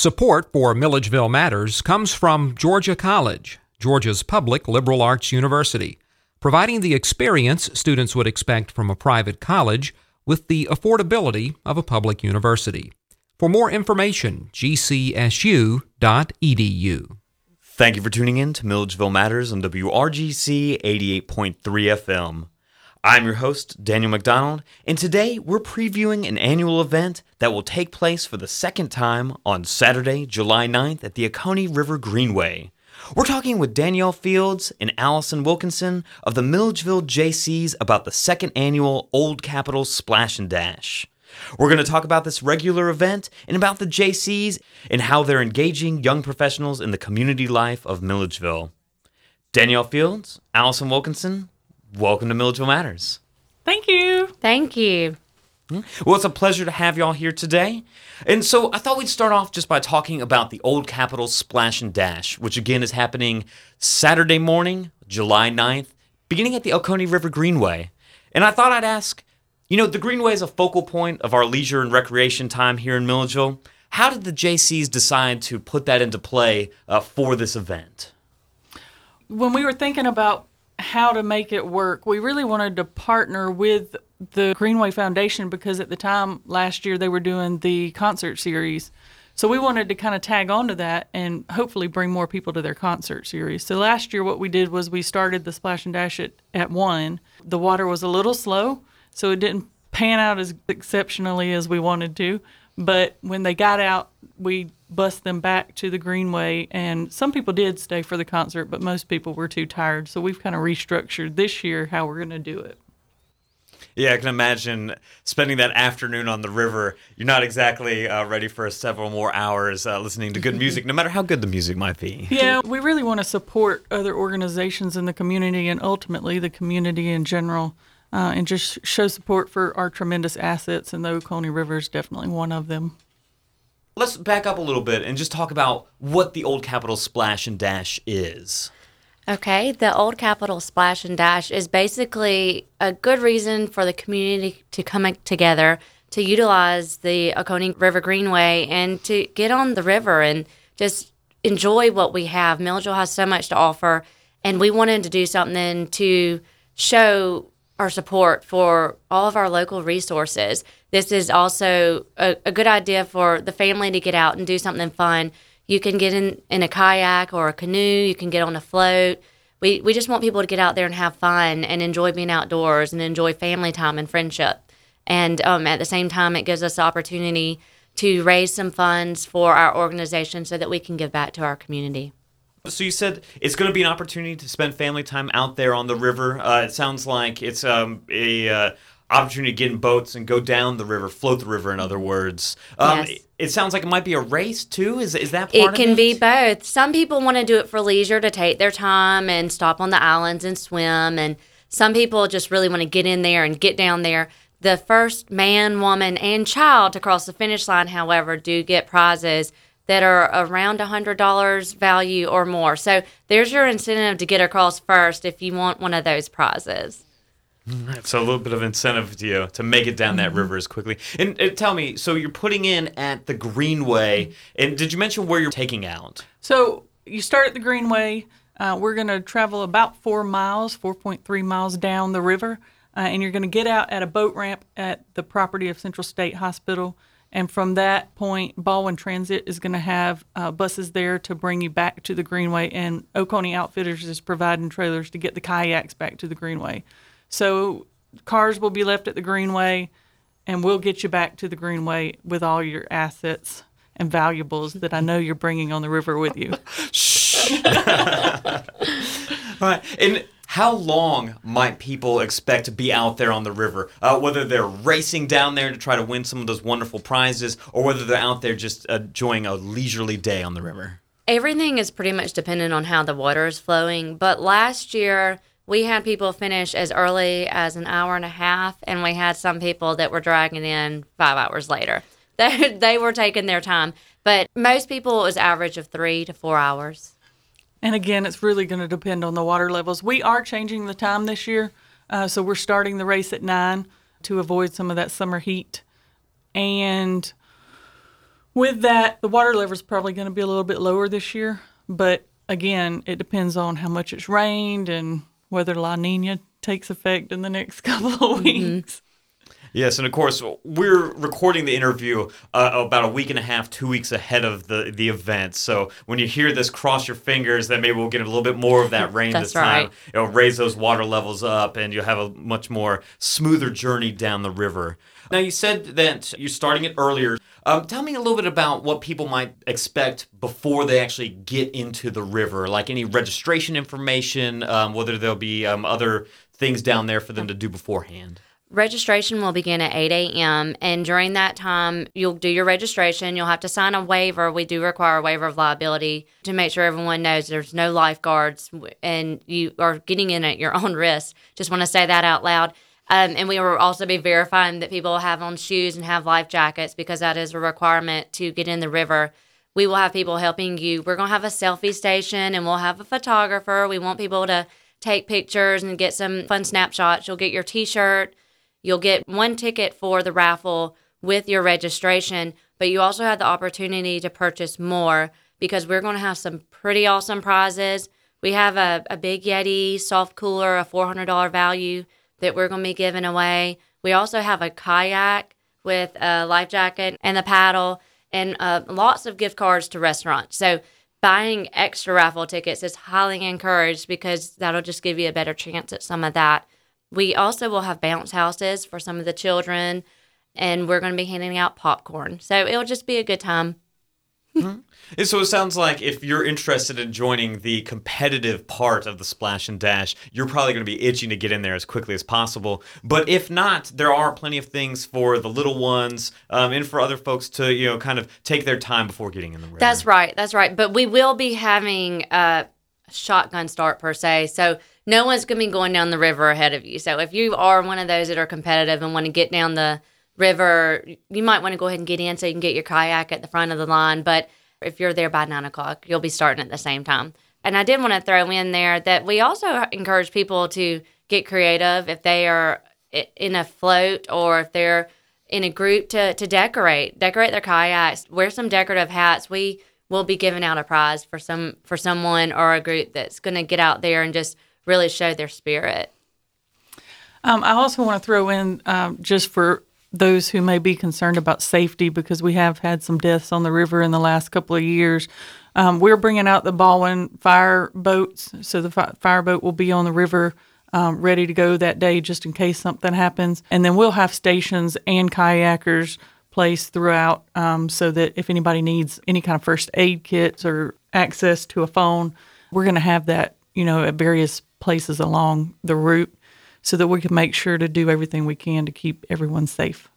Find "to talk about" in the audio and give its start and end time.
41.82-42.24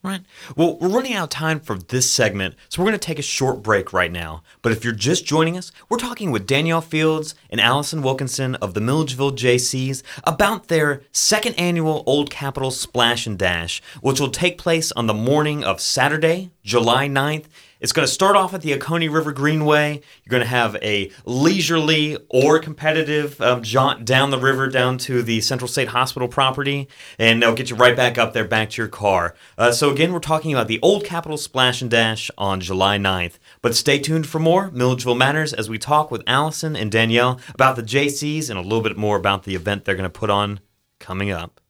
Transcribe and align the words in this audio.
Right. 0.00 0.20
Well, 0.54 0.78
we're 0.78 0.90
running 0.90 1.14
out 1.14 1.24
of 1.24 1.30
time 1.30 1.58
for 1.58 1.76
this 1.76 2.08
segment, 2.08 2.54
so 2.68 2.80
we're 2.80 2.88
going 2.88 2.98
to 3.00 3.04
take 3.04 3.18
a 3.18 3.22
short 3.22 3.64
break 3.64 3.92
right 3.92 4.12
now. 4.12 4.44
But 4.62 4.70
if 4.70 4.84
you're 4.84 4.92
just 4.92 5.26
joining 5.26 5.58
us, 5.58 5.72
we're 5.88 5.98
talking 5.98 6.30
with 6.30 6.46
Danielle 6.46 6.80
Fields 6.80 7.34
and 7.50 7.60
Allison 7.60 8.00
Wilkinson 8.00 8.54
of 8.56 8.74
the 8.74 8.80
Milledgeville 8.80 9.32
Jaycees 9.32 10.04
about 10.22 10.68
their 10.68 11.02
second 11.10 11.54
annual 11.54 12.04
Old 12.06 12.30
Capital 12.30 12.70
Splash 12.70 13.26
and 13.26 13.36
Dash, 13.36 13.82
which 14.00 14.20
will 14.20 14.30
take 14.30 14.56
place 14.56 14.92
on 14.92 15.08
the 15.08 15.14
morning 15.14 15.64
of 15.64 15.80
Saturday, 15.80 16.52
July 16.62 17.08
9th. 17.08 17.46
It's 17.80 17.92
going 17.92 18.06
to 18.06 18.12
start 18.12 18.34
off 18.34 18.54
at 18.54 18.62
the 18.62 18.74
Oconee 18.74 19.06
River 19.06 19.30
Greenway. 19.30 20.00
You're 20.24 20.30
going 20.30 20.42
to 20.42 20.48
have 20.48 20.74
a 20.82 21.12
leisurely 21.24 22.16
or 22.28 22.58
competitive 22.58 23.40
um, 23.40 23.62
jaunt 23.62 24.04
down 24.04 24.30
the 24.30 24.38
river 24.38 24.66
down 24.68 24.98
to 24.98 25.22
the 25.22 25.40
Central 25.40 25.68
State 25.68 25.88
Hospital 25.88 26.26
property, 26.26 26.88
and 27.20 27.40
they'll 27.40 27.54
get 27.54 27.70
you 27.70 27.76
right 27.76 27.94
back 27.94 28.18
up 28.18 28.32
there, 28.32 28.44
back 28.44 28.70
to 28.70 28.82
your 28.82 28.88
car. 28.88 29.36
Uh, 29.56 29.70
so, 29.70 29.90
again, 29.90 30.12
we're 30.12 30.18
talking 30.18 30.52
about 30.52 30.66
the 30.66 30.80
Old 30.82 31.04
Capital 31.04 31.36
Splash 31.36 31.80
and 31.80 31.90
Dash 31.90 32.32
on 32.36 32.60
July 32.60 32.98
9th. 32.98 33.38
But 33.62 33.76
stay 33.76 34.00
tuned 34.00 34.26
for 34.26 34.40
more 34.40 34.72
Milledgeville 34.72 35.14
Matters 35.14 35.52
as 35.52 35.70
we 35.70 35.78
talk 35.78 36.10
with 36.10 36.24
Allison 36.26 36.74
and 36.74 36.90
Danielle 36.90 37.38
about 37.54 37.76
the 37.76 37.82
Jaycees 37.82 38.50
and 38.50 38.58
a 38.58 38.62
little 38.62 38.82
bit 38.82 38.96
more 38.96 39.16
about 39.16 39.44
the 39.44 39.54
event 39.54 39.84
they're 39.84 39.94
going 39.94 40.02
to 40.02 40.10
put 40.10 40.30
on 40.30 40.58
coming 40.98 41.30
up. 41.30 41.60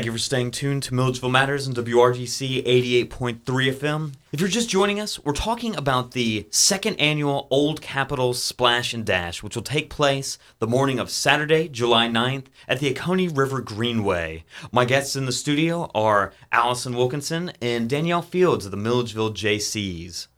Thank 0.00 0.06
you 0.06 0.12
for 0.12 0.18
staying 0.18 0.52
tuned 0.52 0.82
to 0.84 0.94
Milledgeville 0.94 1.28
Matters 1.28 1.66
and 1.66 1.76
WRGC 1.76 2.64
88.3 2.64 3.42
FM. 3.44 4.14
If 4.32 4.40
you're 4.40 4.48
just 4.48 4.70
joining 4.70 4.98
us, 4.98 5.22
we're 5.22 5.34
talking 5.34 5.76
about 5.76 6.12
the 6.12 6.46
second 6.48 6.98
annual 6.98 7.46
Old 7.50 7.82
Capital 7.82 8.32
Splash 8.32 8.94
and 8.94 9.04
Dash, 9.04 9.42
which 9.42 9.56
will 9.56 9.62
take 9.62 9.90
place 9.90 10.38
the 10.58 10.66
morning 10.66 10.98
of 10.98 11.10
Saturday, 11.10 11.68
July 11.68 12.08
9th 12.08 12.46
at 12.66 12.80
the 12.80 12.88
Oconee 12.88 13.28
River 13.28 13.60
Greenway. 13.60 14.44
My 14.72 14.86
guests 14.86 15.16
in 15.16 15.26
the 15.26 15.32
studio 15.32 15.90
are 15.94 16.32
Allison 16.50 16.96
Wilkinson 16.96 17.52
and 17.60 17.86
Danielle 17.86 18.22
Fields 18.22 18.64
of 18.64 18.70
the 18.70 18.78
Milledgeville 18.78 19.34
Jaycees. 19.34 20.28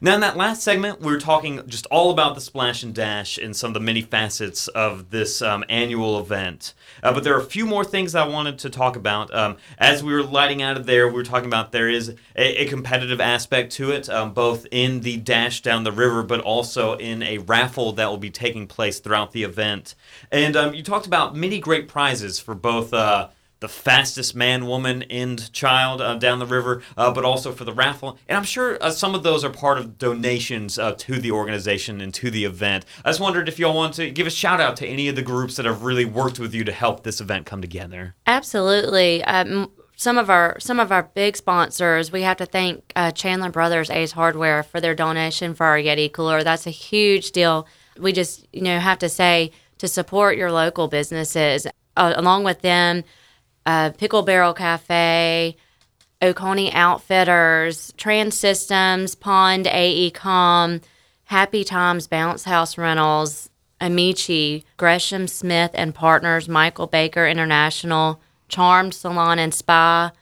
Now, 0.00 0.14
in 0.14 0.20
that 0.20 0.36
last 0.36 0.62
segment, 0.62 1.00
we 1.00 1.12
were 1.12 1.20
talking 1.20 1.60
just 1.66 1.86
all 1.86 2.10
about 2.10 2.34
the 2.34 2.40
Splash 2.40 2.82
and 2.82 2.94
Dash 2.94 3.36
and 3.38 3.54
some 3.54 3.68
of 3.68 3.74
the 3.74 3.80
many 3.80 4.00
facets 4.02 4.68
of 4.68 5.10
this 5.10 5.42
um, 5.42 5.64
annual 5.68 6.18
event. 6.18 6.74
Uh, 7.02 7.12
but 7.12 7.24
there 7.24 7.34
are 7.34 7.40
a 7.40 7.44
few 7.44 7.66
more 7.66 7.84
things 7.84 8.14
I 8.14 8.26
wanted 8.26 8.58
to 8.60 8.70
talk 8.70 8.96
about. 8.96 9.34
Um, 9.34 9.56
as 9.78 10.02
we 10.02 10.12
were 10.12 10.22
lighting 10.22 10.62
out 10.62 10.76
of 10.76 10.86
there, 10.86 11.08
we 11.08 11.14
were 11.14 11.24
talking 11.24 11.48
about 11.48 11.72
there 11.72 11.88
is 11.88 12.10
a, 12.36 12.62
a 12.62 12.66
competitive 12.66 13.20
aspect 13.20 13.72
to 13.72 13.90
it, 13.90 14.08
um, 14.08 14.32
both 14.32 14.66
in 14.70 15.00
the 15.00 15.16
dash 15.16 15.60
down 15.60 15.84
the 15.84 15.92
river, 15.92 16.22
but 16.22 16.40
also 16.40 16.94
in 16.94 17.22
a 17.22 17.38
raffle 17.38 17.92
that 17.92 18.08
will 18.08 18.16
be 18.16 18.30
taking 18.30 18.66
place 18.66 19.00
throughout 19.00 19.32
the 19.32 19.42
event. 19.42 19.94
And 20.30 20.56
um, 20.56 20.72
you 20.74 20.82
talked 20.82 21.06
about 21.06 21.36
many 21.36 21.58
great 21.58 21.88
prizes 21.88 22.38
for 22.38 22.54
both. 22.54 22.94
Uh, 22.94 23.28
the 23.60 23.68
fastest 23.68 24.34
man, 24.34 24.66
woman, 24.66 25.02
and 25.04 25.52
child 25.52 26.00
uh, 26.00 26.14
down 26.14 26.38
the 26.38 26.46
river, 26.46 26.82
uh, 26.96 27.12
but 27.12 27.24
also 27.24 27.52
for 27.52 27.64
the 27.64 27.72
raffle. 27.72 28.18
And 28.28 28.36
I'm 28.36 28.44
sure 28.44 28.82
uh, 28.82 28.90
some 28.90 29.14
of 29.14 29.22
those 29.22 29.44
are 29.44 29.50
part 29.50 29.78
of 29.78 29.98
donations 29.98 30.78
uh, 30.78 30.92
to 30.92 31.20
the 31.20 31.30
organization 31.30 32.00
and 32.00 32.12
to 32.14 32.30
the 32.30 32.44
event. 32.44 32.84
I 33.04 33.10
just 33.10 33.20
wondered 33.20 33.48
if 33.48 33.58
y'all 33.58 33.74
want 33.74 33.94
to 33.94 34.10
give 34.10 34.26
a 34.26 34.30
shout 34.30 34.60
out 34.60 34.76
to 34.78 34.86
any 34.86 35.08
of 35.08 35.16
the 35.16 35.22
groups 35.22 35.56
that 35.56 35.66
have 35.66 35.82
really 35.82 36.04
worked 36.04 36.38
with 36.38 36.54
you 36.54 36.64
to 36.64 36.72
help 36.72 37.04
this 37.04 37.20
event 37.20 37.46
come 37.46 37.60
together. 37.60 38.14
Absolutely. 38.26 39.22
Um, 39.24 39.70
some 40.00 40.16
of 40.16 40.30
our 40.30 40.58
some 40.58 40.80
of 40.80 40.90
our 40.90 41.02
big 41.14 41.36
sponsors, 41.36 42.10
we 42.10 42.22
have 42.22 42.38
to 42.38 42.46
thank 42.46 42.90
uh, 42.96 43.10
Chandler 43.10 43.50
Brothers 43.50 43.90
Ace 43.90 44.12
Hardware 44.12 44.62
for 44.62 44.80
their 44.80 44.94
donation 44.94 45.52
for 45.54 45.66
our 45.66 45.76
Yeti 45.76 46.10
cooler. 46.10 46.42
That's 46.42 46.66
a 46.66 46.70
huge 46.70 47.32
deal. 47.32 47.68
We 47.98 48.12
just 48.12 48.46
you 48.50 48.62
know 48.62 48.78
have 48.78 48.98
to 49.00 49.10
say 49.10 49.50
to 49.76 49.88
support 49.88 50.38
your 50.38 50.50
local 50.50 50.88
businesses. 50.88 51.66
Uh, 51.96 52.14
along 52.16 52.44
with 52.44 52.62
them, 52.62 53.04
uh, 53.66 53.90
Pickle 53.90 54.22
Barrel 54.22 54.54
Cafe, 54.54 55.56
Oconee 56.22 56.72
Outfitters, 56.72 57.92
TranSystems, 57.92 59.18
Pond 59.18 59.66
AECom, 59.66 60.82
Happy 61.24 61.64
Times 61.64 62.06
Bounce 62.06 62.44
House 62.44 62.76
Rentals, 62.76 63.48
Amici, 63.80 64.64
Gresham 64.76 65.26
Smith 65.26 65.70
and 65.74 65.94
Partners, 65.94 66.48
Michael 66.48 66.86
Baker 66.86 67.26
International, 67.26 68.20
Charmed 68.48 68.94
Salon 68.94 69.38
and 69.38 69.54
Spa, 69.54 70.12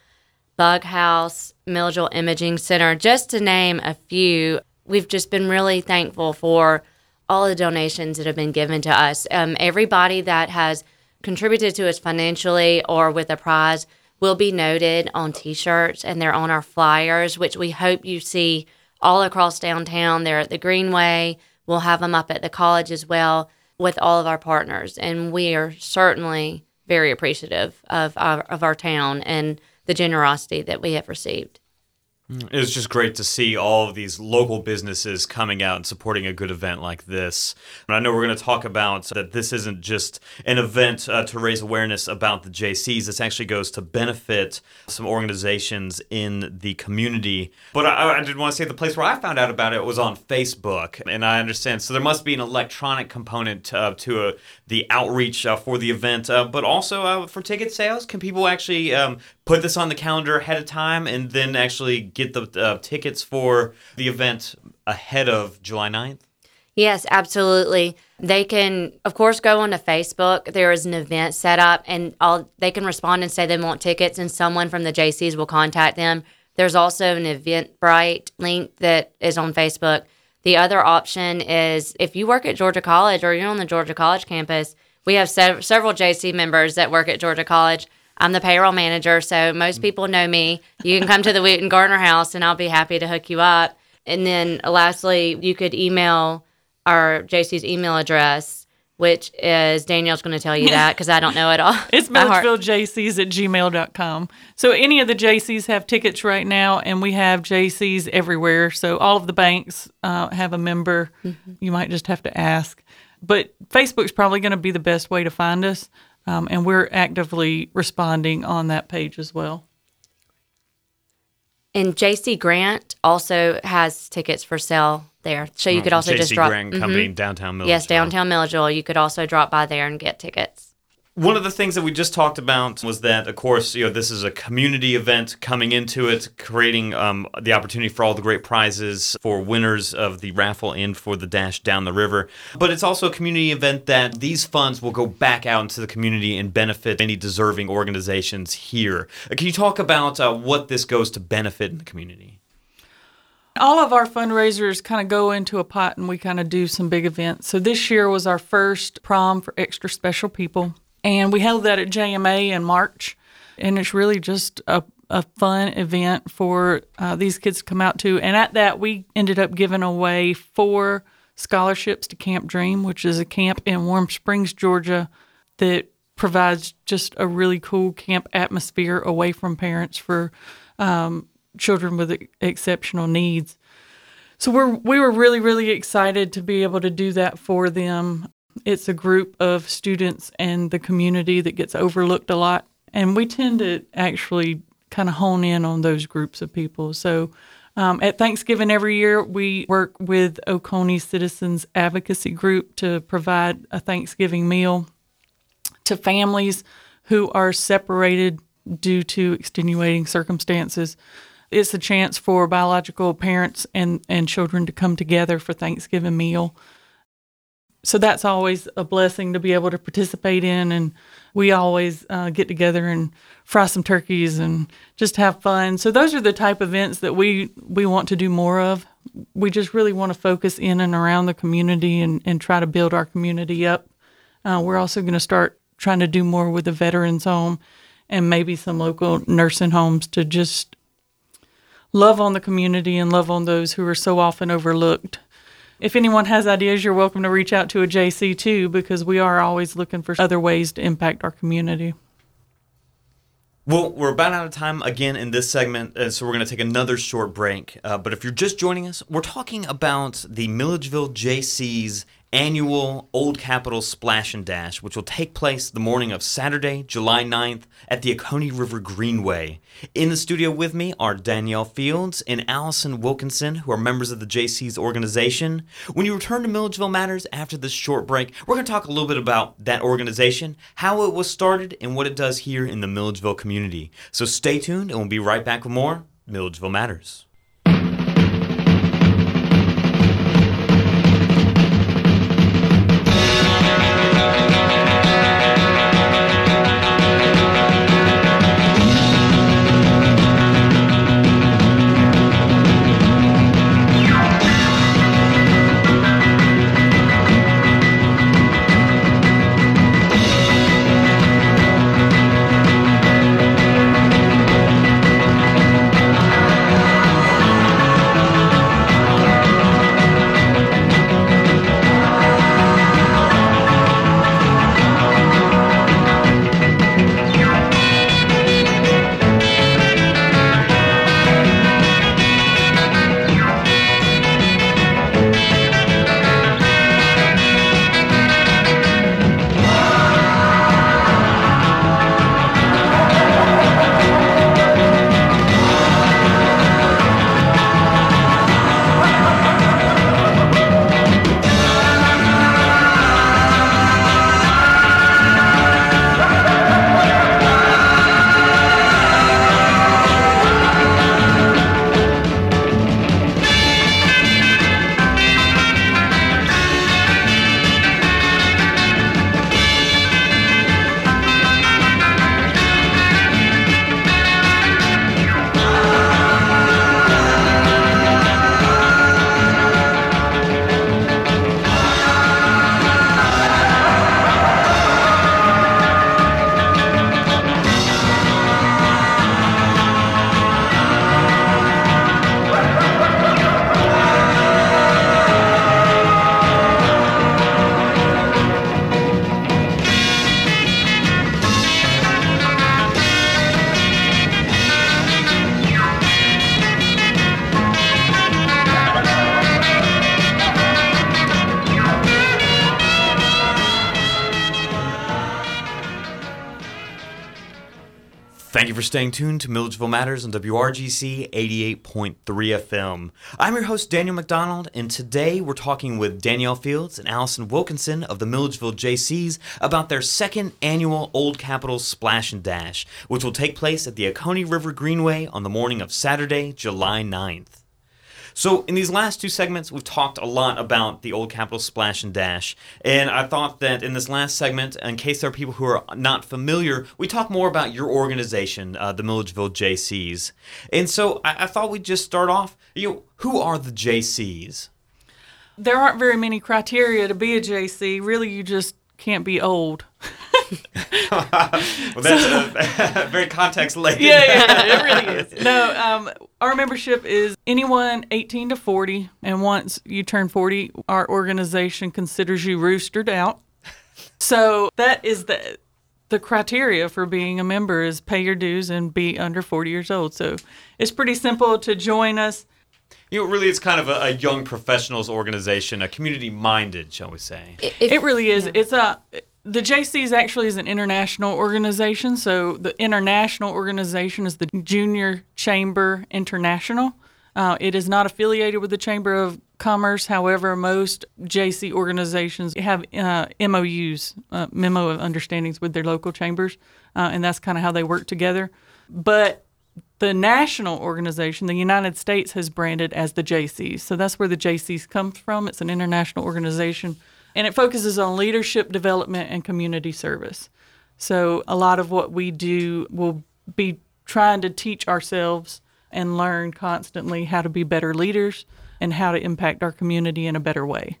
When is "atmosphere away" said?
178.33-179.31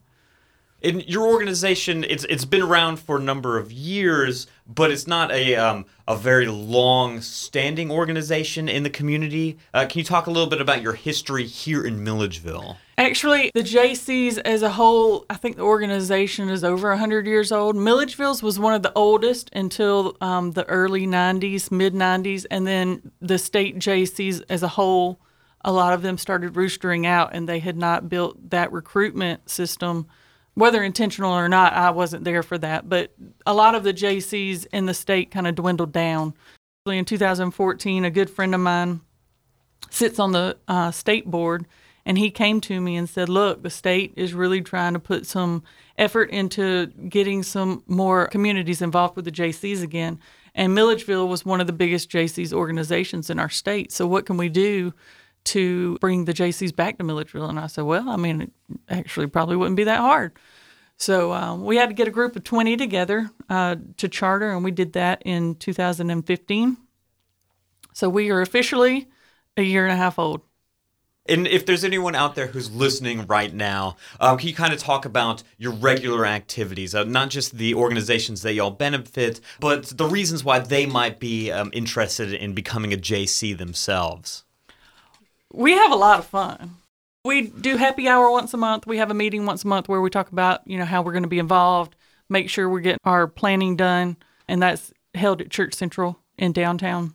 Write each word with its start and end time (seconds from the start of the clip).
In 0.81 1.01
your 1.01 1.27
organization, 1.27 2.05
it's 2.05 2.23
it's 2.29 2.45
been 2.45 2.61
around 2.61 3.01
for 3.01 3.17
a 3.17 3.21
number 3.21 3.57
of 3.57 3.73
years, 3.73 4.47
but 4.65 4.91
it's 4.91 5.07
not 5.07 5.33
a 5.33 5.57
um, 5.57 5.85
a 6.07 6.15
very 6.15 6.47
long 6.47 7.19
standing 7.19 7.91
organization 7.91 8.69
in 8.69 8.83
the 8.83 8.89
community. 8.89 9.57
Uh, 9.73 9.85
can 9.89 9.99
you 9.99 10.05
talk 10.05 10.27
a 10.27 10.31
little 10.31 10.49
bit 10.49 10.61
about 10.61 10.81
your 10.81 10.93
history 10.93 11.45
here 11.45 11.85
in 11.85 12.01
Milledgeville? 12.01 12.77
Actually, 12.99 13.49
the 13.53 13.61
Jaycees 13.63 14.37
as 14.39 14.61
a 14.61 14.69
whole, 14.69 15.25
I 15.29 15.35
think 15.35 15.55
the 15.55 15.63
organization 15.63 16.49
is 16.49 16.65
over 16.65 16.89
100 16.89 17.25
years 17.25 17.49
old. 17.49 17.77
Milledgeville's 17.77 18.43
was 18.43 18.59
one 18.59 18.73
of 18.73 18.83
the 18.83 18.91
oldest 18.93 19.49
until 19.53 20.17
um, 20.19 20.51
the 20.51 20.65
early 20.65 21.07
90s, 21.07 21.71
mid 21.71 21.93
90s, 21.93 22.45
and 22.51 22.67
then 22.67 23.13
the 23.21 23.37
state 23.37 23.79
Jaycees 23.79 24.43
as 24.49 24.63
a 24.63 24.67
whole, 24.67 25.21
a 25.63 25.71
lot 25.71 25.93
of 25.93 26.01
them 26.01 26.17
started 26.17 26.55
roostering 26.55 27.05
out 27.05 27.29
and 27.33 27.47
they 27.47 27.59
had 27.59 27.77
not 27.77 28.09
built 28.09 28.49
that 28.49 28.71
recruitment 28.71 29.49
system 29.49 30.07
whether 30.55 30.83
intentional 30.83 31.31
or 31.31 31.47
not, 31.47 31.71
I 31.71 31.91
wasn't 31.91 32.25
there 32.25 32.43
for 32.43 32.57
that. 32.57 32.89
But 32.89 33.13
a 33.45 33.53
lot 33.53 33.75
of 33.75 33.83
the 33.83 33.93
Jaycees 33.93 34.67
in 34.73 34.87
the 34.87 34.93
state 34.93 35.31
kind 35.31 35.47
of 35.47 35.55
dwindled 35.55 35.93
down. 35.93 36.33
In 36.85 37.05
2014, 37.05 38.03
a 38.03 38.11
good 38.11 38.29
friend 38.29 38.53
of 38.53 38.59
mine 38.59 38.99
sits 39.89 40.19
on 40.19 40.33
the 40.33 40.57
uh, 40.67 40.91
state 40.91 41.25
board, 41.25 41.65
and 42.09 42.17
he 42.17 42.31
came 42.31 42.59
to 42.61 42.81
me 42.81 42.95
and 42.95 43.07
said, 43.07 43.29
Look, 43.29 43.61
the 43.61 43.69
state 43.69 44.13
is 44.15 44.33
really 44.33 44.61
trying 44.61 44.93
to 44.93 44.99
put 44.99 45.27
some 45.27 45.61
effort 45.95 46.31
into 46.31 46.87
getting 46.87 47.43
some 47.43 47.83
more 47.85 48.25
communities 48.29 48.81
involved 48.81 49.15
with 49.15 49.25
the 49.25 49.31
Jaycees 49.31 49.83
again. 49.83 50.19
And 50.55 50.73
Milledgeville 50.73 51.27
was 51.27 51.45
one 51.45 51.61
of 51.61 51.67
the 51.67 51.73
biggest 51.73 52.09
Jaycees 52.09 52.51
organizations 52.51 53.29
in 53.29 53.37
our 53.37 53.47
state. 53.47 53.91
So, 53.91 54.07
what 54.07 54.25
can 54.25 54.37
we 54.37 54.49
do 54.49 54.91
to 55.43 55.99
bring 55.99 56.25
the 56.25 56.33
Jaycees 56.33 56.75
back 56.75 56.97
to 56.97 57.03
Milledgeville? 57.03 57.47
And 57.47 57.59
I 57.59 57.67
said, 57.67 57.83
Well, 57.83 58.09
I 58.09 58.15
mean, 58.15 58.41
it 58.41 58.51
actually 58.89 59.27
probably 59.27 59.55
wouldn't 59.55 59.77
be 59.77 59.83
that 59.83 59.99
hard. 59.99 60.31
So 60.97 61.31
um, 61.31 61.63
we 61.63 61.77
had 61.77 61.89
to 61.89 61.95
get 61.95 62.07
a 62.07 62.11
group 62.11 62.35
of 62.35 62.43
20 62.43 62.75
together 62.75 63.29
uh, 63.51 63.75
to 63.97 64.09
charter, 64.09 64.51
and 64.51 64.63
we 64.63 64.71
did 64.71 64.93
that 64.93 65.21
in 65.25 65.53
2015. 65.55 66.75
So 67.93 68.09
we 68.09 68.31
are 68.31 68.41
officially 68.41 69.07
a 69.55 69.61
year 69.61 69.85
and 69.85 69.93
a 69.93 69.95
half 69.95 70.17
old. 70.17 70.41
And 71.25 71.47
if 71.47 71.65
there's 71.65 71.83
anyone 71.83 72.15
out 72.15 72.33
there 72.33 72.47
who's 72.47 72.71
listening 72.71 73.27
right 73.27 73.53
now, 73.53 73.97
um, 74.19 74.37
can 74.37 74.47
you 74.47 74.55
kind 74.55 74.73
of 74.73 74.79
talk 74.79 75.05
about 75.05 75.43
your 75.57 75.71
regular 75.71 76.25
activities, 76.25 76.95
uh, 76.95 77.03
not 77.03 77.29
just 77.29 77.57
the 77.57 77.75
organizations 77.75 78.41
that 78.41 78.53
y'all 78.53 78.71
benefit, 78.71 79.39
but 79.59 79.85
the 79.85 80.07
reasons 80.07 80.43
why 80.43 80.59
they 80.59 80.87
might 80.87 81.19
be 81.19 81.51
um, 81.51 81.69
interested 81.73 82.33
in 82.33 82.53
becoming 82.53 82.93
a 82.93 82.97
Jaycee 82.97 83.55
themselves? 83.55 84.43
We 85.53 85.73
have 85.73 85.91
a 85.91 85.95
lot 85.95 86.19
of 86.19 86.25
fun 86.25 86.77
we 87.25 87.47
do 87.47 87.77
happy 87.77 88.07
hour 88.07 88.31
once 88.31 88.53
a 88.53 88.57
month. 88.57 88.87
We 88.87 88.97
have 88.97 89.11
a 89.11 89.13
meeting 89.13 89.45
once 89.45 89.63
a 89.63 89.67
month 89.67 89.89
where 89.89 90.01
we 90.01 90.09
talk 90.09 90.31
about, 90.31 90.65
you 90.65 90.77
know, 90.77 90.85
how 90.85 91.01
we're 91.01 91.11
going 91.11 91.23
to 91.23 91.29
be 91.29 91.39
involved, 91.39 91.95
make 92.29 92.49
sure 92.49 92.69
we're 92.69 92.79
getting 92.79 92.99
our 93.03 93.27
planning 93.27 93.75
done, 93.75 94.17
and 94.47 94.61
that's 94.61 94.93
held 95.13 95.41
at 95.41 95.49
Church 95.49 95.73
Central 95.73 96.19
in 96.37 96.53
downtown. 96.53 97.13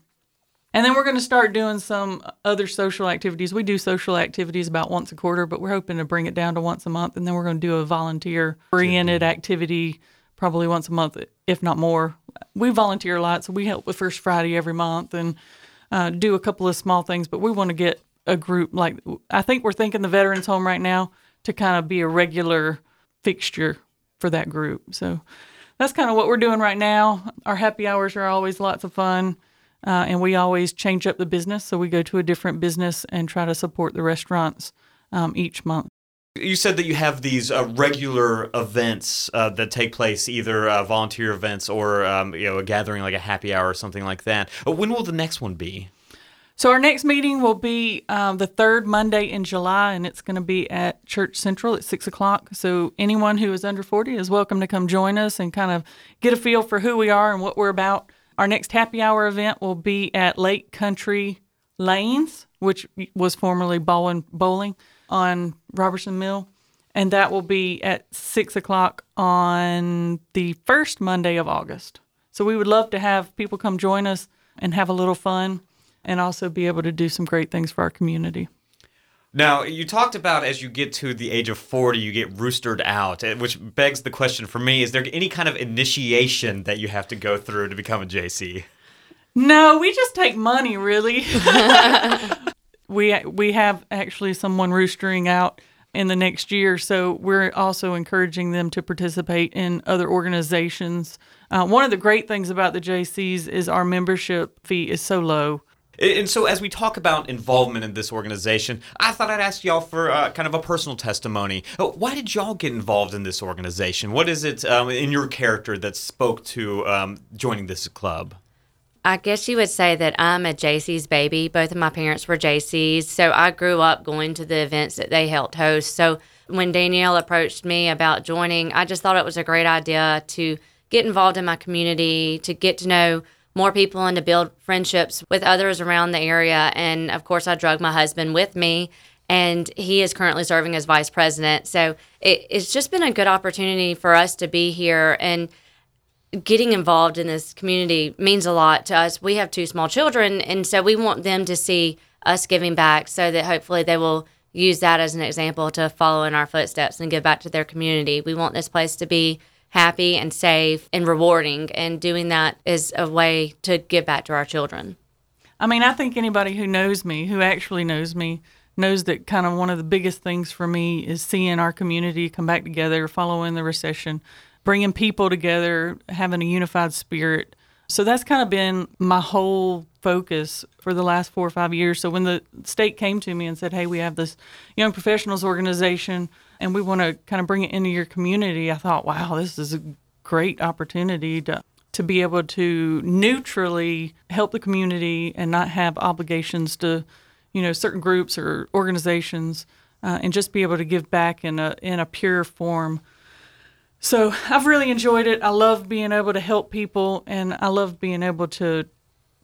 And 0.75 0.85
then 0.85 0.95
we're 0.95 1.05
going 1.05 1.15
to 1.15 1.23
start 1.23 1.53
doing 1.53 1.79
some 1.79 2.21
other 2.45 2.67
social 2.67 3.09
activities. 3.09 3.55
We 3.55 3.63
do 3.63 3.79
social 3.79 4.17
activities 4.17 4.67
about 4.67 4.91
once 4.91 5.13
a 5.13 5.15
quarter, 5.15 5.47
but 5.47 5.61
we're 5.61 5.71
hoping 5.71 5.99
to 5.99 6.05
bring 6.05 6.27
it 6.27 6.35
down 6.35 6.57
to 6.57 6.61
once 6.61 6.85
a 6.85 6.91
month. 6.91 7.17
And 7.17 7.25
then 7.25 7.35
we're 7.35 7.45
going 7.45 7.61
to 7.61 7.67
do 7.67 7.77
a 7.77 7.85
volunteer 7.85 8.59
oriented 8.73 9.23
activity 9.23 10.01
probably 10.35 10.67
once 10.67 10.89
a 10.89 10.93
month, 10.93 11.17
if 11.47 11.63
not 11.63 11.79
more. 11.79 12.17
We 12.57 12.71
volunteer 12.71 13.17
a 13.17 13.23
lot, 13.23 13.45
so 13.45 13.53
we 13.53 13.67
help 13.67 13.87
with 13.87 13.95
First 13.95 14.19
Friday 14.19 14.57
every 14.57 14.75
month 14.75 15.15
and 15.15 15.37
uh, 15.93 16.11
do 16.11 16.35
a 16.35 16.41
couple 16.41 16.67
of 16.67 16.75
small 16.75 17.05
things, 17.05 17.29
but 17.29 17.39
we 17.39 17.53
want 17.53 17.71
to 17.71 17.75
get 17.75 18.03
a 18.27 18.37
group 18.37 18.71
like 18.73 18.99
I 19.31 19.43
think 19.43 19.63
we're 19.63 19.73
thinking 19.73 20.03
the 20.03 20.09
veterans 20.09 20.47
home 20.47 20.67
right 20.67 20.81
now 20.81 21.13
to 21.45 21.53
kind 21.53 21.77
of 21.77 21.87
be 21.87 22.01
a 22.01 22.09
regular 22.09 22.81
fixture 23.23 23.79
for 24.19 24.29
that 24.31 24.49
group. 24.49 24.93
So 24.93 25.21
that's 25.79 25.93
kind 25.93 26.11
of 26.11 26.17
what 26.17 26.27
we're 26.27 26.37
doing 26.37 26.59
right 26.59 26.77
now. 26.77 27.33
Our 27.47 27.55
happy 27.55 27.87
hours 27.87 28.17
are 28.17 28.27
always 28.27 28.59
lots 28.59 28.83
of 28.83 28.93
fun. 28.93 29.37
Uh, 29.87 30.07
and 30.09 30.21
we 30.21 30.35
always 30.35 30.73
change 30.73 31.07
up 31.07 31.19
the 31.19 31.27
business. 31.27 31.65
So 31.65 31.77
we 31.77 31.89
go 31.89 32.03
to 32.03 32.19
a 32.19 32.23
different 32.23 32.61
business 32.61 33.05
and 33.11 33.29
try 33.29 33.45
to 33.45 33.55
support 33.55 33.95
the 33.95 34.03
restaurants 34.03 34.73
um, 35.13 35.33
each 35.37 35.65
month. 35.65 35.89
You 36.37 36.57
said 36.57 36.77
that 36.79 36.85
you 36.85 36.97
have 36.97 37.23
these 37.23 37.53
uh, 37.53 37.73
regular 37.77 38.51
events 38.55 39.31
uh, 39.33 39.51
that 39.51 39.71
take 39.71 39.93
place, 39.93 40.29
either 40.29 40.69
uh, 40.69 40.83
volunteer 40.83 41.33
events 41.33 41.69
or 41.69 42.05
um, 42.05 42.35
you 42.35 42.47
know 42.47 42.59
a 42.59 42.65
gathering 42.65 43.03
like 43.03 43.15
a 43.15 43.21
happy 43.21 43.55
hour 43.55 43.69
or 43.69 43.75
something 43.75 44.05
like 44.05 44.25
that. 44.25 44.51
Uh, 44.67 44.73
when 44.73 44.91
will 44.91 45.05
the 45.05 45.13
next 45.13 45.41
one 45.41 45.55
be? 45.55 45.91
So 46.57 46.71
our 46.71 46.81
next 46.81 47.05
meeting 47.05 47.41
will 47.41 47.55
be 47.55 48.05
um, 48.09 48.39
the 48.39 48.49
third 48.49 48.85
Monday 48.85 49.25
in 49.25 49.45
July, 49.45 49.93
and 49.93 50.05
it's 50.05 50.23
going 50.23 50.35
to 50.35 50.41
be 50.41 50.69
at 50.71 51.05
Church 51.07 51.37
Central 51.37 51.75
at 51.75 51.85
six 51.85 52.09
o'clock. 52.09 52.49
So 52.53 52.93
anyone 52.99 53.39
who 53.39 53.53
is 53.53 53.65
under 53.65 53.85
forty 53.85 54.17
is 54.17 54.29
welcome 54.29 54.59
to 54.59 54.67
come 54.67 54.89
join 54.89 55.19
us 55.19 55.39
and 55.39 55.53
kind 55.53 55.71
of 55.71 55.85
get 56.21 56.33
a 56.33 56.37
feel 56.37 56.63
for 56.63 56.81
who 56.81 56.97
we 56.97 57.11
are 57.11 57.33
and 57.33 57.43
what 57.43 57.57
we're 57.57 57.69
about. 57.69 58.11
Our 58.37 58.49
next 58.49 58.73
happy 58.73 59.01
hour 59.01 59.27
event 59.27 59.61
will 59.61 59.75
be 59.75 60.13
at 60.15 60.39
Lake 60.39 60.73
Country 60.73 61.41
Lanes, 61.79 62.47
which 62.59 62.87
was 63.15 63.35
formerly 63.35 63.79
Bowling, 63.79 64.25
Bowling 64.33 64.75
on 65.09 65.55
Robertson 65.73 66.19
Mill, 66.19 66.49
and 66.95 67.11
that 67.13 67.31
will 67.31 67.43
be 67.43 67.83
at 67.83 68.07
six 68.13 68.57
o'clock 68.57 69.05
on 69.17 70.21
the 70.33 70.55
first 70.65 71.01
Monday 71.01 71.37
of 71.37 71.49
August. 71.49 72.01
So 72.31 72.45
we 72.45 72.57
would 72.57 72.67
love 72.67 72.91
to 72.91 72.99
have 72.99 73.35
people 73.37 73.59
come 73.59 73.79
join 73.79 74.07
us 74.07 74.29
and 74.59 74.75
have 74.75 74.89
a 74.89 74.93
little 74.93 75.15
fun 75.15 75.61
and 76.05 76.21
also 76.21 76.49
be 76.49 76.67
able 76.67 76.83
to 76.83 76.93
do 76.93 77.09
some 77.09 77.25
great 77.25 77.51
things 77.51 77.71
for 77.71 77.83
our 77.83 77.91
community. 77.91 78.49
Now, 79.37 79.65
you 79.65 79.85
talked 79.85 80.15
about 80.15 80.45
as 80.45 80.63
you 80.63 80.69
get 80.69 80.93
to 80.95 81.13
the 81.13 81.33
age 81.33 81.49
of 81.49 81.59
40, 81.59 81.99
you 81.99 82.13
get 82.13 82.37
roostered 82.37 82.81
out, 82.85 83.25
eh, 83.25 83.35
which 83.35 83.59
begs 83.61 84.03
the 84.03 84.11
question 84.11 84.47
for 84.47 84.61
me 84.61 84.85
is 84.85 84.93
there 84.93 85.05
any 85.13 85.29
kind 85.29 85.49
of 85.49 85.57
initiation 85.57 86.63
that 86.63 86.79
you 86.79 86.87
have 86.87 87.09
to 87.09 87.17
go 87.17 87.37
through 87.37 87.69
to 87.69 87.75
become 87.75 88.01
a 88.01 88.07
Jaycee? 88.07 88.65
No, 89.35 89.79
we 89.79 89.93
just 89.93 90.15
take 90.15 90.37
money, 90.37 90.77
really. 90.77 91.27
we 92.89 93.19
we 93.25 93.51
have 93.53 93.85
actually 93.91 94.35
someone 94.35 94.71
roostering 94.71 95.27
out 95.27 95.61
in 95.93 96.07
the 96.07 96.15
next 96.15 96.53
year, 96.53 96.79
so 96.79 97.15
we're 97.15 97.51
also 97.57 97.95
encouraging 97.95 98.53
them 98.53 98.71
to 98.71 98.83
participate 98.83 99.53
in 99.53 99.83
other 99.87 100.09
organizations. 100.09 101.19
Uh, 101.51 101.67
one 101.67 101.85
of 101.85 101.91
the 101.91 101.97
great 101.97 102.29
things 102.29 102.51
about 102.51 102.73
the 102.73 102.81
Jaycees 102.81 103.49
is 103.49 103.69
our 103.69 103.85
membership 103.85 104.65
fee 104.65 104.89
is 104.89 105.01
so 105.01 105.19
low. 105.19 105.63
And 105.99 106.29
so, 106.29 106.47
as 106.47 106.61
we 106.61 106.69
talk 106.69 106.97
about 106.97 107.29
involvement 107.29 107.85
in 107.85 107.95
this 107.95 108.13
organization, 108.13 108.81
I 108.99 109.13
thought 109.13 109.31
I'd 109.31 109.41
ask 109.41 109.65
y'all 109.65 109.81
for 109.81 110.11
uh, 110.11 110.31
kind 110.31 110.47
of 110.47 110.55
a 110.55 110.59
personal 110.59 110.97
testimony. 110.97 111.65
Uh, 111.79 111.87
why 111.87 112.15
did 112.15 112.35
y'all 112.35 112.55
get 112.55 112.73
involved 112.73 113.15
in 113.15 113.23
this 113.23 113.43
organization? 113.43 114.13
What 114.13 114.29
is 114.29 114.45
it 114.45 114.65
um, 114.65 114.91
in 114.91 115.13
your 115.13 115.27
character 115.27 115.79
that 115.79 115.97
spoke 115.97 116.45
to 116.47 116.87
um, 116.87 117.21
joining 117.35 117.67
this 117.67 117.87
club? 117.89 118.35
I 119.07 119.19
guess 119.19 119.49
you 119.49 119.59
would 119.59 119.69
say 119.69 119.97
that 119.97 120.15
I'm 120.19 120.47
a 120.47 120.55
Jaycees 120.55 121.07
baby. 121.07 121.49
Both 121.49 121.73
of 121.73 121.77
my 121.77 121.91
parents 121.91 122.27
were 122.27 122.39
Jaycees, 122.39 123.05
so 123.05 123.33
I 123.33 123.51
grew 123.51 123.83
up 123.83 124.03
going 124.03 124.33
to 124.35 124.47
the 124.47 124.57
events 124.57 124.97
that 124.97 125.11
they 125.11 125.29
helped 125.29 125.57
host. 125.57 125.95
So 125.95 126.21
when 126.47 126.73
Danielle 126.73 127.19
approached 127.19 127.67
me 127.67 127.91
about 127.91 128.25
joining, 128.25 128.73
I 128.73 128.87
just 128.87 129.03
thought 129.03 129.17
it 129.17 129.25
was 129.25 129.37
a 129.37 129.45
great 129.45 129.67
idea 129.67 130.25
to 130.29 130.57
get 130.89 131.05
involved 131.05 131.37
in 131.37 131.45
my 131.45 131.57
community, 131.57 132.39
to 132.45 132.55
get 132.55 132.79
to 132.79 132.89
know 132.89 133.23
more 133.55 133.73
people 133.73 134.05
and 134.07 134.17
to 134.17 134.23
build 134.23 134.51
friendships 134.59 135.25
with 135.31 135.43
others 135.43 135.81
around 135.81 136.11
the 136.11 136.21
area. 136.21 136.73
And 136.75 137.11
of 137.11 137.25
course, 137.25 137.47
I 137.47 137.55
drug 137.55 137.81
my 137.81 137.93
husband 137.93 138.35
with 138.35 138.57
me, 138.57 138.91
and 139.29 139.71
he 139.77 140.03
is 140.03 140.13
currently 140.13 140.45
serving 140.45 140.75
as 140.75 140.85
vice 140.85 141.11
president. 141.11 141.67
So 141.67 141.97
it, 142.21 142.47
it's 142.51 142.73
just 142.73 142.91
been 142.91 143.03
a 143.03 143.13
good 143.13 143.27
opportunity 143.27 143.95
for 143.95 144.15
us 144.15 144.35
to 144.37 144.49
be 144.49 144.73
here 144.73 145.17
and 145.21 145.49
getting 146.43 146.73
involved 146.73 147.17
in 147.17 147.29
this 147.29 147.55
community 147.55 148.15
means 148.19 148.45
a 148.45 148.53
lot 148.53 148.87
to 148.87 148.97
us. 148.97 149.23
We 149.23 149.37
have 149.37 149.51
two 149.51 149.67
small 149.67 149.89
children, 149.89 150.41
and 150.41 150.67
so 150.67 150.83
we 150.83 150.97
want 150.97 151.23
them 151.23 151.45
to 151.45 151.55
see 151.55 151.99
us 152.27 152.47
giving 152.47 152.75
back 152.75 153.07
so 153.07 153.31
that 153.31 153.45
hopefully 153.45 153.83
they 153.85 153.97
will 153.97 154.27
use 154.53 154.81
that 154.81 155.01
as 155.01 155.15
an 155.15 155.21
example 155.21 155.71
to 155.71 155.89
follow 155.89 156.25
in 156.25 156.35
our 156.35 156.47
footsteps 156.47 156.99
and 157.01 157.11
give 157.11 157.23
back 157.23 157.41
to 157.41 157.51
their 157.51 157.65
community. 157.65 158.21
We 158.21 158.35
want 158.35 158.55
this 158.55 158.69
place 158.69 158.97
to 158.97 159.07
be 159.07 159.41
happy 159.75 160.17
and 160.17 160.33
safe 160.33 160.89
and 160.93 161.07
rewarding. 161.07 161.71
And 161.73 162.01
doing 162.01 162.29
that 162.29 162.57
is 162.65 162.93
a 162.97 163.11
way 163.11 163.55
to 163.63 163.79
give 163.79 164.07
back 164.07 164.25
to 164.27 164.33
our 164.33 164.45
children. 164.45 164.97
I 165.59 165.67
mean, 165.67 165.83
I 165.83 165.93
think 165.93 166.17
anybody 166.17 166.55
who 166.55 166.67
knows 166.67 167.05
me, 167.05 167.27
who 167.27 167.43
actually 167.43 167.83
knows 167.83 168.15
me, 168.15 168.41
knows 168.77 169.05
that 169.05 169.27
kind 169.27 169.47
of 169.47 169.59
one 169.59 169.71
of 169.71 169.79
the 169.79 169.85
biggest 169.85 170.23
things 170.23 170.53
for 170.53 170.67
me 170.67 171.05
is 171.07 171.23
seeing 171.23 171.59
our 171.59 171.73
community 171.73 172.31
come 172.31 172.47
back 172.47 172.63
together 172.63 173.09
following 173.09 173.55
the 173.55 173.65
recession, 173.65 174.21
bringing 174.63 174.93
people 174.93 175.29
together, 175.29 175.99
having 176.09 176.41
a 176.41 176.47
unified 176.47 176.93
spirit. 176.93 177.57
So 177.89 178.03
that's 178.03 178.25
kind 178.25 178.43
of 178.43 178.51
been 178.51 178.89
my 178.99 179.21
whole 179.21 179.87
focus 180.01 180.65
for 180.81 180.95
the 180.95 181.03
last 181.03 181.31
four 181.33 181.47
or 181.47 181.51
five 181.51 181.75
years. 181.75 182.01
So 182.01 182.11
when 182.11 182.25
the 182.25 182.43
state 182.65 182.97
came 182.97 183.21
to 183.21 183.35
me 183.35 183.47
and 183.47 183.57
said, 183.57 183.73
"Hey, 183.73 183.87
we 183.87 183.99
have 183.99 184.17
this 184.17 184.37
young 184.77 184.93
professionals 184.93 185.45
organization, 185.45 186.29
and 186.61 186.75
we 186.75 186.83
want 186.83 187.01
to 187.01 187.15
kind 187.27 187.41
of 187.41 187.47
bring 187.47 187.63
it 187.63 187.71
into 187.71 187.91
your 187.91 188.05
community," 188.05 188.71
I 188.71 188.77
thought, 188.77 189.05
"Wow, 189.05 189.37
this 189.37 189.59
is 189.59 189.75
a 189.75 189.83
great 190.23 190.61
opportunity 190.61 191.41
to 191.43 191.63
to 191.93 192.03
be 192.03 192.23
able 192.23 192.43
to 192.43 193.01
neutrally 193.03 194.15
help 194.29 194.51
the 194.51 194.59
community 194.59 195.33
and 195.37 195.49
not 195.49 195.69
have 195.69 195.97
obligations 195.99 196.77
to, 196.77 197.05
you 197.53 197.63
know, 197.63 197.73
certain 197.73 198.01
groups 198.01 198.37
or 198.37 198.69
organizations, 198.75 199.65
uh, 200.03 200.19
and 200.21 200.33
just 200.33 200.53
be 200.53 200.63
able 200.63 200.77
to 200.77 200.85
give 200.85 201.09
back 201.09 201.45
in 201.45 201.59
a 201.59 201.75
in 201.83 202.01
a 202.01 202.07
pure 202.07 202.45
form." 202.45 203.01
So 204.05 204.35
I've 204.51 204.67
really 204.67 204.91
enjoyed 204.91 205.27
it. 205.27 205.43
I 205.43 205.49
love 205.49 205.89
being 205.89 206.13
able 206.13 206.35
to 206.35 206.41
help 206.41 206.71
people, 206.71 207.23
and 207.27 207.57
I 207.59 207.69
love 207.69 207.99
being 207.99 208.23
able 208.23 208.49
to 208.49 208.85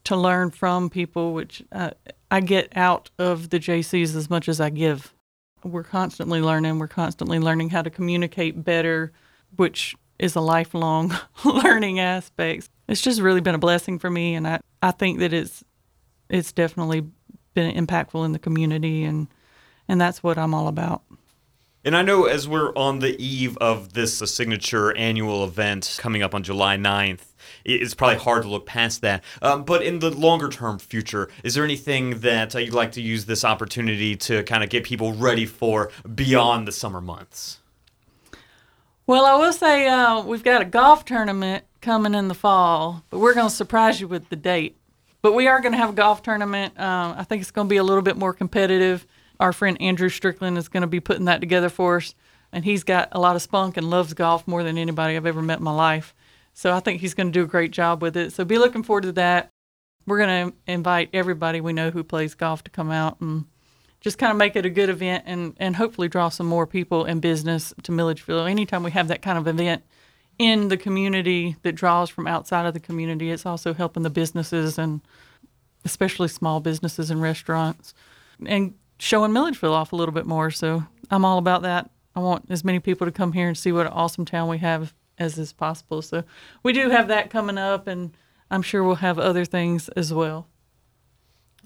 to 0.04 0.16
learn 0.16 0.50
from 0.50 0.90
people, 0.90 1.32
which 1.32 1.62
uh, 1.72 1.92
I 2.30 2.40
get 2.40 2.70
out 2.76 3.10
of 3.18 3.48
the 3.48 3.58
Jaycees 3.58 4.14
as 4.14 4.28
much 4.28 4.50
as 4.50 4.60
I 4.60 4.68
give. 4.68 5.14
We're 5.64 5.82
constantly 5.82 6.42
learning. 6.42 6.78
We're 6.78 6.88
constantly 6.88 7.38
learning 7.38 7.70
how 7.70 7.80
to 7.80 7.88
communicate 7.88 8.62
better, 8.62 9.12
which 9.56 9.96
is 10.18 10.36
a 10.36 10.42
lifelong 10.42 11.16
learning 11.46 11.98
aspect. 11.98 12.68
It's 12.86 13.00
just 13.00 13.22
really 13.22 13.40
been 13.40 13.54
a 13.54 13.58
blessing 13.58 13.98
for 13.98 14.10
me, 14.10 14.34
and 14.34 14.46
I, 14.46 14.60
I 14.82 14.90
think 14.90 15.20
that 15.20 15.32
it's 15.32 15.64
it's 16.28 16.52
definitely 16.52 17.06
been 17.54 17.74
impactful 17.74 18.26
in 18.26 18.32
the 18.32 18.38
community, 18.38 19.04
and 19.04 19.26
and 19.88 19.98
that's 19.98 20.22
what 20.22 20.36
I'm 20.36 20.52
all 20.52 20.68
about. 20.68 21.02
And 21.82 21.96
I 21.96 22.02
know 22.02 22.24
as 22.24 22.46
we're 22.46 22.74
on 22.74 22.98
the 22.98 23.18
eve 23.22 23.56
of 23.56 23.94
this 23.94 24.18
signature 24.18 24.94
annual 24.98 25.42
event 25.44 25.96
coming 25.98 26.22
up 26.22 26.34
on 26.34 26.42
July 26.42 26.76
9th, 26.76 27.32
it's 27.64 27.94
probably 27.94 28.18
hard 28.18 28.42
to 28.42 28.50
look 28.50 28.66
past 28.66 29.00
that. 29.00 29.24
Um, 29.40 29.64
but 29.64 29.82
in 29.82 30.00
the 30.00 30.10
longer 30.10 30.50
term 30.50 30.78
future, 30.78 31.30
is 31.42 31.54
there 31.54 31.64
anything 31.64 32.20
that 32.20 32.54
uh, 32.54 32.58
you'd 32.58 32.74
like 32.74 32.92
to 32.92 33.00
use 33.00 33.24
this 33.24 33.46
opportunity 33.46 34.14
to 34.16 34.42
kind 34.42 34.62
of 34.62 34.68
get 34.68 34.84
people 34.84 35.14
ready 35.14 35.46
for 35.46 35.90
beyond 36.14 36.68
the 36.68 36.72
summer 36.72 37.00
months? 37.00 37.60
Well, 39.06 39.24
I 39.24 39.36
will 39.36 39.52
say 39.54 39.88
uh, 39.88 40.22
we've 40.22 40.44
got 40.44 40.60
a 40.60 40.66
golf 40.66 41.06
tournament 41.06 41.64
coming 41.80 42.14
in 42.14 42.28
the 42.28 42.34
fall, 42.34 43.04
but 43.08 43.20
we're 43.20 43.34
going 43.34 43.48
to 43.48 43.54
surprise 43.54 44.02
you 44.02 44.06
with 44.06 44.28
the 44.28 44.36
date. 44.36 44.76
But 45.22 45.32
we 45.32 45.48
are 45.48 45.60
going 45.60 45.72
to 45.72 45.78
have 45.78 45.90
a 45.90 45.94
golf 45.94 46.22
tournament. 46.22 46.78
Um, 46.78 47.14
I 47.16 47.24
think 47.24 47.40
it's 47.40 47.50
going 47.50 47.68
to 47.68 47.70
be 47.70 47.78
a 47.78 47.84
little 47.84 48.02
bit 48.02 48.18
more 48.18 48.34
competitive 48.34 49.06
our 49.40 49.52
friend 49.52 49.80
Andrew 49.80 50.08
Strickland 50.08 50.58
is 50.58 50.68
going 50.68 50.82
to 50.82 50.86
be 50.86 51.00
putting 51.00 51.24
that 51.24 51.40
together 51.40 51.70
for 51.70 51.96
us. 51.96 52.14
And 52.52 52.64
he's 52.64 52.84
got 52.84 53.08
a 53.12 53.20
lot 53.20 53.36
of 53.36 53.42
spunk 53.42 53.76
and 53.76 53.88
loves 53.88 54.12
golf 54.12 54.46
more 54.46 54.62
than 54.62 54.76
anybody 54.76 55.16
I've 55.16 55.26
ever 55.26 55.42
met 55.42 55.58
in 55.58 55.64
my 55.64 55.72
life. 55.72 56.14
So 56.52 56.74
I 56.74 56.80
think 56.80 57.00
he's 57.00 57.14
going 57.14 57.28
to 57.28 57.32
do 57.32 57.44
a 57.44 57.48
great 57.48 57.70
job 57.70 58.02
with 58.02 58.16
it. 58.16 58.32
So 58.32 58.44
be 58.44 58.58
looking 58.58 58.82
forward 58.82 59.04
to 59.04 59.12
that. 59.12 59.50
We're 60.06 60.18
going 60.18 60.50
to 60.50 60.56
invite 60.66 61.10
everybody 61.12 61.60
we 61.60 61.72
know 61.72 61.90
who 61.90 62.04
plays 62.04 62.34
golf 62.34 62.64
to 62.64 62.70
come 62.70 62.90
out 62.90 63.20
and 63.20 63.46
just 64.00 64.18
kind 64.18 64.30
of 64.30 64.36
make 64.36 64.56
it 64.56 64.66
a 64.66 64.70
good 64.70 64.88
event 64.88 65.24
and, 65.26 65.54
and 65.58 65.76
hopefully 65.76 66.08
draw 66.08 66.28
some 66.28 66.46
more 66.46 66.66
people 66.66 67.04
and 67.04 67.22
business 67.22 67.72
to 67.82 67.92
Milledgeville. 67.92 68.46
Anytime 68.46 68.82
we 68.82 68.90
have 68.90 69.08
that 69.08 69.22
kind 69.22 69.38
of 69.38 69.46
event 69.46 69.84
in 70.38 70.68
the 70.68 70.76
community 70.76 71.56
that 71.62 71.74
draws 71.74 72.10
from 72.10 72.26
outside 72.26 72.66
of 72.66 72.74
the 72.74 72.80
community, 72.80 73.30
it's 73.30 73.46
also 73.46 73.74
helping 73.74 74.02
the 74.02 74.10
businesses 74.10 74.78
and 74.78 75.02
especially 75.84 76.28
small 76.28 76.60
businesses 76.60 77.10
and 77.10 77.22
restaurants 77.22 77.94
and 78.46 78.74
showing 79.00 79.32
Milledgeville 79.32 79.72
off 79.72 79.92
a 79.92 79.96
little 79.96 80.14
bit 80.14 80.26
more. 80.26 80.50
So 80.50 80.84
I'm 81.10 81.24
all 81.24 81.38
about 81.38 81.62
that. 81.62 81.90
I 82.14 82.20
want 82.20 82.46
as 82.50 82.64
many 82.64 82.78
people 82.80 83.06
to 83.06 83.12
come 83.12 83.32
here 83.32 83.48
and 83.48 83.56
see 83.56 83.72
what 83.72 83.86
an 83.86 83.92
awesome 83.92 84.24
town 84.24 84.48
we 84.48 84.58
have 84.58 84.94
as 85.18 85.38
is 85.38 85.52
possible. 85.52 86.02
So 86.02 86.24
we 86.62 86.72
do 86.72 86.90
have 86.90 87.08
that 87.08 87.30
coming 87.30 87.58
up, 87.58 87.86
and 87.86 88.16
I'm 88.50 88.62
sure 88.62 88.84
we'll 88.84 88.96
have 88.96 89.18
other 89.18 89.44
things 89.44 89.88
as 89.90 90.12
well. 90.12 90.48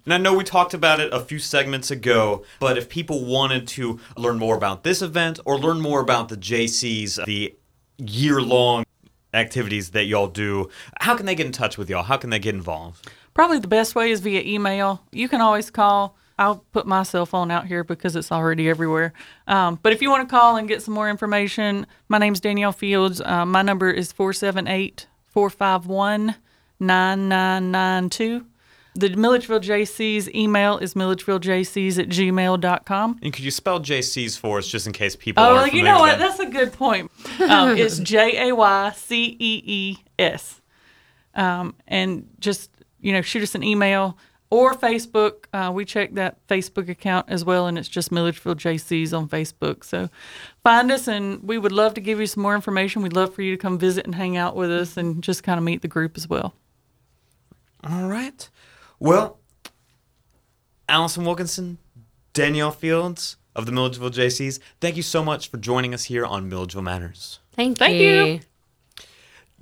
And 0.05 0.13
I 0.13 0.19
know 0.19 0.35
we 0.35 0.45
talked 0.45 0.75
about 0.75 1.01
it 1.01 1.13
a 1.13 1.21
few 1.21 1.39
segments 1.39 1.91
ago, 1.91 2.45
but 2.61 2.77
if 2.77 2.89
people 2.89 3.25
wanted 3.25 3.67
to 3.69 3.99
learn 4.17 4.39
more 4.39 4.55
about 4.55 4.85
this 4.85 5.01
event 5.01 5.41
or 5.47 5.59
learn 5.59 5.81
more 5.81 6.01
about 6.01 6.29
the 6.29 6.37
Jaycees, 6.37 7.25
the 7.25 7.57
year 7.97 8.43
long 8.43 8.85
activities 9.33 9.91
that 9.93 10.05
y'all 10.05 10.27
do, 10.27 10.69
how 11.01 11.17
can 11.17 11.25
they 11.25 11.35
get 11.35 11.47
in 11.47 11.53
touch 11.53 11.79
with 11.79 11.89
y'all? 11.89 12.03
How 12.03 12.19
can 12.19 12.29
they 12.31 12.39
get 12.39 12.55
involved? 12.55 13.11
Probably 13.33 13.59
the 13.59 13.69
best 13.69 13.95
way 13.95 14.11
is 14.11 14.21
via 14.21 14.43
email. 14.43 15.03
You 15.11 15.29
can 15.29 15.41
always 15.41 15.71
call 15.71 16.17
I'll 16.39 16.65
put 16.73 16.87
my 16.87 17.05
cell 17.05 17.27
phone 17.27 17.51
out 17.51 17.67
here 17.67 17.85
because 17.85 18.17
it's 18.17 18.33
already 18.33 18.69
everywhere. 18.69 19.13
Um, 19.47 19.79
but 19.83 19.93
if 19.93 20.03
you 20.03 20.11
want 20.11 20.29
to 20.29 20.33
call 20.33 20.57
and 20.57 20.67
get 20.67 20.83
some 20.83 20.95
more 20.95 21.09
information, 21.09 21.87
my 22.09 22.19
name's 22.19 22.41
Danielle 22.41 22.73
Fields. 22.73 23.21
Uh, 23.21 23.47
my 23.47 23.63
number 23.63 23.91
is 23.91 24.11
478 24.13 25.07
451 25.27 26.35
9992. 26.81 28.47
The 28.97 29.11
Milledgeville 29.17 29.59
Jaycees 29.59 30.33
email 30.33 30.79
is 30.79 30.95
milledgevillejcs 30.95 31.99
at 31.99 32.09
gmail.com. 32.09 33.19
And 33.23 33.33
could 33.33 33.45
you 33.45 33.51
spell 33.51 33.81
Jaycees 33.81 34.39
for 34.39 34.59
us 34.59 34.69
just 34.69 34.87
in 34.87 34.93
case 34.93 35.17
people 35.17 35.43
Oh, 35.43 35.57
are 35.57 35.69
you 35.69 35.83
know 35.83 35.99
what? 35.99 36.19
That's 36.21 36.39
a 36.39 36.47
good 36.47 36.73
point. 36.73 37.11
Um, 37.41 37.71
it's 37.77 37.99
J 37.99 38.49
A 38.51 38.55
Y 38.55 38.93
C 38.95 39.37
E 39.39 39.63
E 39.65 39.97
S. 40.17 40.61
Um, 41.35 41.75
and 41.89 42.29
just, 42.39 42.71
you 43.01 43.13
know, 43.13 43.21
shoot 43.21 43.43
us 43.43 43.57
an 43.57 43.65
email 43.65 44.17
or 44.55 44.73
Facebook. 44.75 45.47
Uh, 45.53 45.73
we 45.73 45.85
check 45.85 46.15
that 46.15 46.47
Facebook 46.47 46.89
account 46.89 47.27
as 47.29 47.45
well, 47.45 47.67
and 47.67 47.77
it's 47.77 47.89
just 47.89 48.13
Milledgeville 48.13 48.55
Jaycees 48.55 49.13
on 49.13 49.29
Facebook. 49.29 49.83
So 49.83 50.09
find 50.63 50.93
us, 50.93 51.09
and 51.09 51.43
we 51.43 51.59
would 51.59 51.73
love 51.73 51.95
to 51.95 52.01
give 52.01 52.21
you 52.21 52.27
some 52.29 52.45
more 52.45 52.55
information. 52.55 53.03
We'd 53.03 53.15
love 53.15 53.35
for 53.35 53.43
you 53.43 53.51
to 53.51 53.61
come 53.61 53.81
visit 53.81 54.07
and 54.07 54.15
hang 54.15 54.37
out 54.37 54.55
with 54.55 54.71
us 54.71 54.97
and 54.97 55.25
just 55.25 55.43
kind 55.43 55.59
of 55.59 55.65
meet 55.65 55.83
the 55.83 55.89
group 55.89 56.17
as 56.17 56.29
well. 56.29 56.55
All 57.83 58.09
right. 58.09 58.49
Well, 59.01 59.41
Allison 60.89 61.25
Wilkinson, 61.25 61.79
Danielle 62.33 62.71
Fields 62.71 63.37
of 63.57 63.67
the 63.67 63.73
Milledgeville 63.73 64.11
Jaycees, 64.11 64.61
thank 64.81 64.97
you 64.97 65.03
so 65.03 65.25
much 65.25 65.51
for 65.51 65.57
joining 65.57 65.93
us 65.93 66.05
here 66.05 66.25
on 66.25 66.49
Milledgeville 66.49 66.83
Matters. 66.83 67.41
Thank, 67.57 67.79
Thank 67.79 67.97
you. 67.97 68.25
you. 68.25 68.41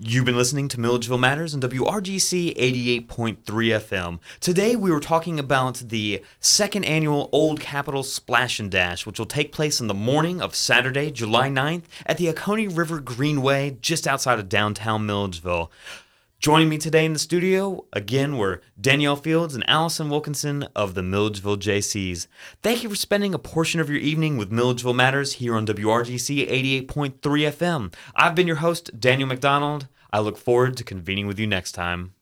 You've 0.04 0.24
been 0.24 0.36
listening 0.36 0.66
to 0.66 0.80
Milledgeville 0.80 1.16
Matters 1.16 1.54
on 1.54 1.60
WRGC 1.60 2.56
88.3 2.56 3.36
FM. 3.38 4.18
Today 4.40 4.74
we 4.74 4.90
were 4.90 4.98
talking 4.98 5.38
about 5.38 5.76
the 5.76 6.24
second 6.40 6.84
annual 6.86 7.28
Old 7.30 7.60
Capital 7.60 8.02
Splash 8.02 8.58
and 8.58 8.68
Dash, 8.68 9.06
which 9.06 9.20
will 9.20 9.26
take 9.26 9.52
place 9.52 9.80
in 9.80 9.86
the 9.86 9.94
morning 9.94 10.42
of 10.42 10.56
Saturday, 10.56 11.12
July 11.12 11.48
9th 11.48 11.84
at 12.04 12.16
the 12.16 12.28
Oconee 12.28 12.66
River 12.66 12.98
Greenway 12.98 13.76
just 13.80 14.08
outside 14.08 14.40
of 14.40 14.48
downtown 14.48 15.06
Milledgeville. 15.06 15.70
Joining 16.42 16.68
me 16.68 16.76
today 16.76 17.04
in 17.04 17.12
the 17.12 17.20
studio, 17.20 17.86
again, 17.92 18.36
were 18.36 18.62
Danielle 18.80 19.14
Fields 19.14 19.54
and 19.54 19.62
Allison 19.70 20.10
Wilkinson 20.10 20.64
of 20.74 20.94
the 20.94 21.02
Milledgeville 21.04 21.56
Jaycees. 21.56 22.26
Thank 22.64 22.82
you 22.82 22.88
for 22.88 22.96
spending 22.96 23.32
a 23.32 23.38
portion 23.38 23.78
of 23.78 23.88
your 23.88 24.00
evening 24.00 24.36
with 24.36 24.50
Milledgeville 24.50 24.92
Matters 24.92 25.34
here 25.34 25.54
on 25.54 25.68
WRGC 25.68 26.50
88.3 26.88 27.20
FM. 27.20 27.94
I've 28.16 28.34
been 28.34 28.48
your 28.48 28.56
host, 28.56 28.98
Daniel 28.98 29.28
McDonald. 29.28 29.86
I 30.12 30.18
look 30.18 30.36
forward 30.36 30.76
to 30.78 30.82
convening 30.82 31.28
with 31.28 31.38
you 31.38 31.46
next 31.46 31.72
time. 31.72 32.12